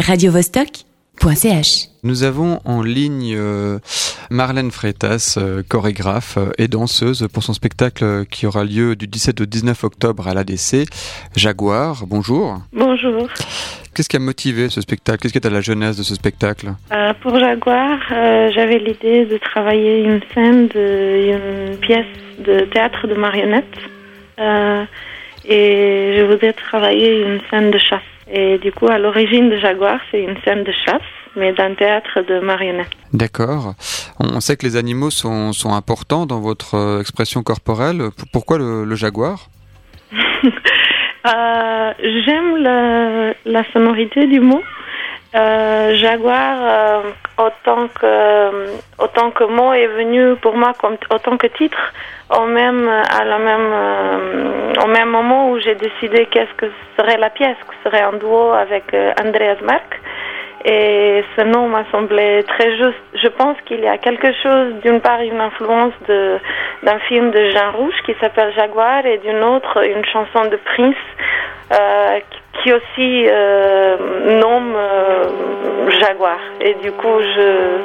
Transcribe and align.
radiovostok.ch. 0.00 1.88
Nous 2.02 2.22
avons 2.22 2.60
en 2.64 2.82
ligne 2.82 3.34
euh, 3.36 3.78
Marlène 4.30 4.70
Freitas, 4.70 5.36
euh, 5.38 5.62
chorégraphe 5.68 6.36
euh, 6.36 6.50
et 6.58 6.68
danseuse 6.68 7.28
pour 7.32 7.42
son 7.42 7.54
spectacle 7.54 8.26
qui 8.30 8.46
aura 8.46 8.64
lieu 8.64 8.96
du 8.96 9.06
17 9.06 9.40
au 9.40 9.46
19 9.46 9.84
octobre 9.84 10.28
à 10.28 10.34
l'ADC. 10.34 10.86
Jaguar, 11.36 12.06
bonjour. 12.06 12.58
Bonjour. 12.72 13.28
Qu'est-ce 13.94 14.08
qui 14.08 14.16
a 14.16 14.20
motivé 14.20 14.70
ce 14.70 14.80
spectacle? 14.80 15.20
Qu'est-ce 15.20 15.32
qui 15.32 15.38
est 15.38 15.46
à 15.46 15.50
la 15.50 15.60
jeunesse 15.60 15.96
de 15.96 16.02
ce 16.02 16.16
spectacle? 16.16 16.72
Euh, 16.92 17.12
pour 17.22 17.38
Jaguar, 17.38 18.00
euh, 18.10 18.50
j'avais 18.52 18.78
l'idée 18.78 19.24
de 19.24 19.38
travailler 19.38 20.02
une 20.02 20.20
scène, 20.34 20.66
de, 20.66 21.70
une 21.70 21.76
pièce 21.76 22.06
de 22.40 22.62
théâtre 22.72 23.06
de 23.06 23.14
marionnettes. 23.14 23.64
Euh, 24.40 24.84
et 25.44 26.16
je 26.18 26.24
voudrais 26.24 26.54
travailler 26.54 27.22
une 27.22 27.40
scène 27.48 27.70
de 27.70 27.78
chasse. 27.78 28.02
Et 28.30 28.58
du 28.58 28.72
coup, 28.72 28.86
à 28.88 28.98
l'origine 28.98 29.50
de 29.50 29.56
Jaguar, 29.58 30.00
c'est 30.10 30.22
une 30.22 30.36
scène 30.44 30.64
de 30.64 30.72
chasse, 30.86 31.02
mais 31.36 31.52
d'un 31.52 31.74
théâtre 31.74 32.20
de 32.26 32.40
marionnettes. 32.40 32.88
D'accord. 33.12 33.74
On 34.18 34.40
sait 34.40 34.56
que 34.56 34.64
les 34.64 34.76
animaux 34.76 35.10
sont, 35.10 35.52
sont 35.52 35.72
importants 35.74 36.26
dans 36.26 36.40
votre 36.40 36.74
euh, 36.74 37.00
expression 37.00 37.42
corporelle. 37.42 38.02
Pourquoi 38.32 38.58
le, 38.58 38.84
le 38.84 38.94
jaguar? 38.94 39.48
Euh, 41.26 41.92
J'aime 42.26 42.58
la 43.46 43.64
sonorité 43.72 44.26
du 44.26 44.40
mot. 44.40 44.60
Euh, 45.34 45.96
Jaguar, 45.96 46.58
euh, 46.60 47.00
autant 47.38 47.88
que 47.88 48.66
autant 49.00 49.32
que 49.32 49.42
mot 49.42 49.72
est 49.72 49.88
venu 49.88 50.36
pour 50.36 50.56
moi 50.56 50.72
comme 50.80 50.96
autant 51.10 51.36
que 51.36 51.48
titre, 51.48 51.92
au 52.38 52.46
même 52.46 52.88
à 52.88 53.24
la 53.24 53.38
même 53.38 53.72
euh, 53.72 54.72
au 54.84 54.86
même 54.86 55.08
moment 55.08 55.50
où 55.50 55.58
j'ai 55.58 55.74
décidé 55.74 56.26
qu'est-ce 56.26 56.54
que 56.54 56.70
serait 56.96 57.18
la 57.18 57.30
pièce, 57.30 57.56
que 57.66 57.74
serait 57.90 58.02
un 58.02 58.12
duo 58.12 58.52
avec 58.52 58.94
Andreas 59.20 59.60
Mark. 59.62 60.00
Et 60.66 61.24
ce 61.36 61.42
nom 61.42 61.68
m'a 61.68 61.84
semblé 61.90 62.44
très 62.44 62.76
juste. 62.78 63.02
Je 63.14 63.28
pense 63.28 63.56
qu'il 63.66 63.80
y 63.80 63.88
a 63.88 63.98
quelque 63.98 64.32
chose, 64.42 64.72
d'une 64.82 65.00
part, 65.00 65.20
une 65.20 65.40
influence 65.40 65.92
d'un 66.08 66.98
film 67.00 67.32
de 67.32 67.50
Jean 67.50 67.72
Rouge 67.72 67.94
qui 68.06 68.14
s'appelle 68.20 68.54
Jaguar 68.54 69.04
et 69.04 69.18
d'une 69.18 69.42
autre, 69.42 69.84
une 69.84 70.04
chanson 70.06 70.48
de 70.48 70.56
Prince 70.56 70.94
qui 72.62 72.72
aussi 72.72 73.26
euh, 73.28 74.40
nomme 74.40 74.74
euh, 74.76 75.90
Jaguar. 76.00 76.38
Et 76.60 76.74
du 76.74 76.92
coup, 76.92 77.20
je 77.20 77.78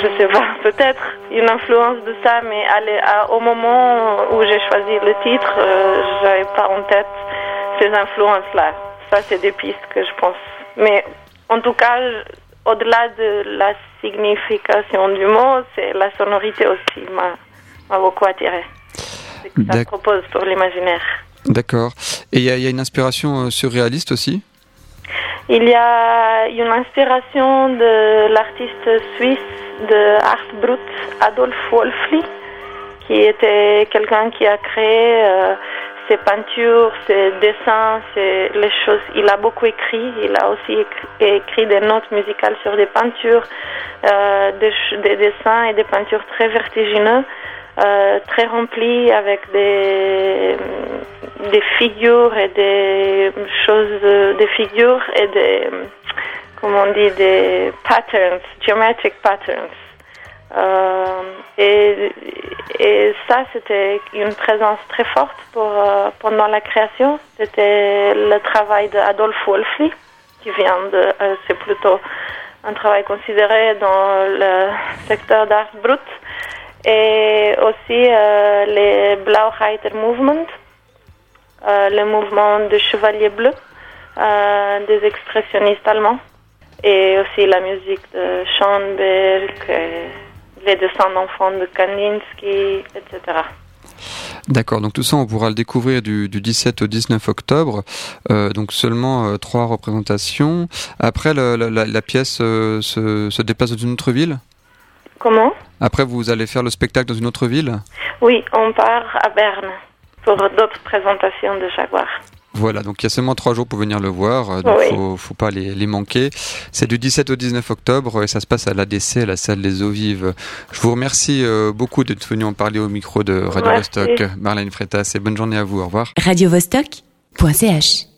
je 0.00 0.06
sais 0.18 0.26
pas, 0.28 0.44
peut-être 0.62 1.02
une 1.30 1.48
influence 1.48 1.98
de 2.04 2.14
ça, 2.24 2.40
mais 2.48 2.64
à 2.66 2.80
l'é- 2.80 3.00
à- 3.02 3.30
au 3.30 3.40
moment 3.40 4.16
où 4.32 4.42
j'ai 4.42 4.58
choisi 4.70 4.94
le 5.04 5.14
titre, 5.22 5.54
euh, 5.58 6.02
j'avais 6.22 6.46
pas 6.56 6.68
en 6.68 6.82
tête 6.84 7.06
ces 7.80 7.88
influences-là. 7.88 8.72
Ça, 9.10 9.18
c'est 9.28 9.40
des 9.40 9.52
pistes 9.52 9.86
que 9.94 10.02
je 10.04 10.10
pense. 10.20 10.36
Mais 10.76 11.04
en 11.48 11.60
tout 11.60 11.72
cas, 11.74 11.98
au-delà 12.64 13.08
de 13.18 13.42
la 13.58 13.72
signification 14.00 15.08
du 15.10 15.26
mot, 15.26 15.62
c'est 15.74 15.92
la 15.92 16.10
sonorité 16.16 16.66
aussi 16.66 17.00
m'a 17.12 17.32
m'a 17.90 17.98
beaucoup 17.98 18.24
attiré. 18.24 18.64
C'est 19.42 19.50
que 19.52 19.60
ça 19.70 19.84
propose 19.84 20.22
pour 20.32 20.44
l'imaginaire. 20.44 21.02
D'accord. 21.44 21.90
Et 22.32 22.38
il 22.38 22.44
y, 22.44 22.66
a- 22.66 22.70
une 22.70 22.80
inspiration 22.80 23.46
euh, 23.46 23.50
surréaliste 23.50 24.10
aussi? 24.10 24.40
Il 25.50 25.68
y 25.68 25.74
a 25.74 26.48
une 26.48 26.72
inspiration 26.72 27.68
de 27.70 28.32
l'artiste 28.32 29.04
suisse 29.16 29.38
de 29.90 30.14
Art 30.24 30.48
Brut, 30.62 30.80
Adolf 31.20 31.54
Wolfli, 31.70 32.22
qui 33.06 33.20
était 33.20 33.86
quelqu'un 33.90 34.30
qui 34.30 34.46
a 34.46 34.56
créé 34.56 35.24
euh, 35.24 35.54
ses 36.08 36.16
peintures, 36.16 36.92
ses 37.06 37.32
dessins, 37.42 38.00
ses, 38.14 38.48
les 38.54 38.70
choses. 38.86 39.00
Il 39.14 39.28
a 39.28 39.36
beaucoup 39.36 39.66
écrit. 39.66 40.12
Il 40.22 40.34
a 40.40 40.48
aussi 40.48 40.78
écrit, 41.20 41.66
des 41.66 41.80
notes 41.80 42.10
musicales 42.12 42.56
sur 42.62 42.74
des 42.76 42.86
peintures, 42.86 43.44
euh, 44.10 44.52
des, 44.58 45.16
dessins 45.16 45.64
et 45.64 45.74
des 45.74 45.84
peintures 45.84 46.24
très 46.34 46.48
vertigineux, 46.48 47.24
très 48.28 48.46
remplis 48.46 49.10
avec 49.10 49.40
des 49.52 50.56
des 51.52 51.62
figures 51.78 52.36
et 52.36 52.48
des 52.48 53.32
choses, 53.66 54.00
euh, 54.02 54.34
des 54.34 54.48
figures 54.48 55.02
et 55.14 55.26
des, 55.28 55.68
comment 56.60 56.82
on 56.88 56.92
dit, 56.92 57.10
des 57.12 57.72
patterns, 57.84 58.40
geometric 58.66 59.14
patterns. 59.22 59.68
Euh, 60.56 61.22
et, 61.56 62.12
et 62.78 63.14
ça, 63.28 63.44
c'était 63.52 64.00
une 64.12 64.34
présence 64.34 64.78
très 64.88 65.04
forte 65.04 65.36
pour, 65.52 65.70
euh, 65.70 66.10
pendant 66.18 66.46
la 66.46 66.60
création. 66.60 67.18
C'était 67.38 68.14
le 68.14 68.38
travail 68.40 68.88
d'Adolf 68.88 69.36
Wolfli, 69.46 69.92
qui 70.42 70.50
vient 70.50 70.78
de, 70.92 70.98
euh, 71.20 71.34
c'est 71.46 71.58
plutôt 71.58 71.98
un 72.64 72.72
travail 72.74 73.04
considéré 73.04 73.74
dans 73.76 74.26
le 74.28 74.68
secteur 75.08 75.46
d'art 75.46 75.70
brut. 75.82 76.00
Et 76.84 77.54
aussi 77.62 78.00
les 78.76 79.16
Blaureiter 79.24 79.90
Movement, 79.94 80.46
le 81.66 82.04
mouvement 82.04 82.68
de 82.68 82.78
Chevalier 82.78 83.28
Bleu, 83.28 83.50
euh, 84.18 84.86
des 84.86 85.06
expressionnistes 85.06 85.86
allemands, 85.86 86.18
et 86.84 87.18
aussi 87.20 87.46
la 87.46 87.60
musique 87.60 88.02
de 88.12 88.44
Schoenberg, 88.58 89.52
euh, 89.68 90.08
les 90.66 90.76
dessins 90.76 91.10
d'enfants 91.14 91.50
de 91.52 91.68
Kandinsky, 91.76 92.84
etc. 92.94 93.38
D'accord, 94.48 94.80
donc 94.80 94.92
tout 94.92 95.02
ça 95.04 95.16
on 95.16 95.26
pourra 95.26 95.48
le 95.48 95.54
découvrir 95.54 96.02
du, 96.02 96.28
du 96.28 96.40
17 96.40 96.82
au 96.82 96.86
19 96.88 97.28
octobre, 97.28 97.82
Euh, 98.30 98.50
donc 98.50 98.72
seulement 98.72 99.26
euh, 99.28 99.36
trois 99.36 99.66
représentations. 99.66 100.68
Après 100.98 101.32
le- 101.34 101.56
la, 101.56 101.70
la- 101.70 101.84
la 101.86 102.02
pièce 102.02 102.38
euh, 102.40 102.80
se, 102.82 103.30
se 103.30 103.42
déplace 103.42 103.70
dans 103.70 103.76
une 103.76 103.92
autre 103.92 104.10
ville? 104.12 104.38
Comment? 105.18 105.52
Après 105.80 106.04
vous 106.04 106.30
allez 106.30 106.46
faire 106.48 106.62
le 106.64 106.70
spectacle 106.70 107.06
dans 107.06 107.14
une 107.14 107.26
autre 107.26 107.46
ville? 107.46 107.78
Oui, 108.20 108.44
on 108.52 108.72
part 108.72 109.16
à 109.24 109.28
Berne 109.30 109.70
pour 110.24 110.36
d'autres 110.36 110.80
présentations 110.84 111.56
de 111.58 111.68
Jaguar. 111.76 112.06
Voilà, 112.54 112.82
donc 112.82 113.02
il 113.02 113.04
y 113.04 113.08
a 113.08 113.08
seulement 113.10 113.34
trois 113.34 113.54
jours 113.54 113.66
pour 113.66 113.78
venir 113.78 113.98
le 113.98 114.08
voir, 114.08 114.50
euh, 114.50 114.60
donc 114.60 114.76
Oui. 114.78 114.84
faut, 114.90 115.16
faut 115.16 115.32
pas 115.34 115.50
les, 115.50 115.74
les 115.74 115.86
manquer. 115.86 116.28
C'est 116.70 116.86
du 116.86 116.98
17 116.98 117.30
au 117.30 117.36
19 117.36 117.70
octobre 117.70 118.22
et 118.22 118.26
ça 118.26 118.40
se 118.40 118.46
passe 118.46 118.66
à 118.68 118.74
l'ADC, 118.74 119.16
à 119.22 119.26
la 119.26 119.36
salle 119.38 119.62
des 119.62 119.80
eaux 119.82 119.88
vives. 119.88 120.34
Je 120.70 120.80
vous 120.82 120.90
remercie 120.90 121.42
euh, 121.44 121.72
beaucoup 121.72 122.04
d'être 122.04 122.26
venu 122.28 122.44
en 122.44 122.52
parler 122.52 122.78
au 122.78 122.90
micro 122.90 123.22
de 123.24 123.40
Radio 123.42 123.70
Merci. 123.70 123.90
Vostok, 123.96 124.22
Marlène 124.38 124.70
Freitas, 124.70 125.12
et 125.14 125.18
bonne 125.18 125.36
journée 125.36 125.56
à 125.56 125.64
vous, 125.64 125.80
au 125.80 125.86
revoir. 125.86 126.12
radiovostok.ch. 126.22 128.11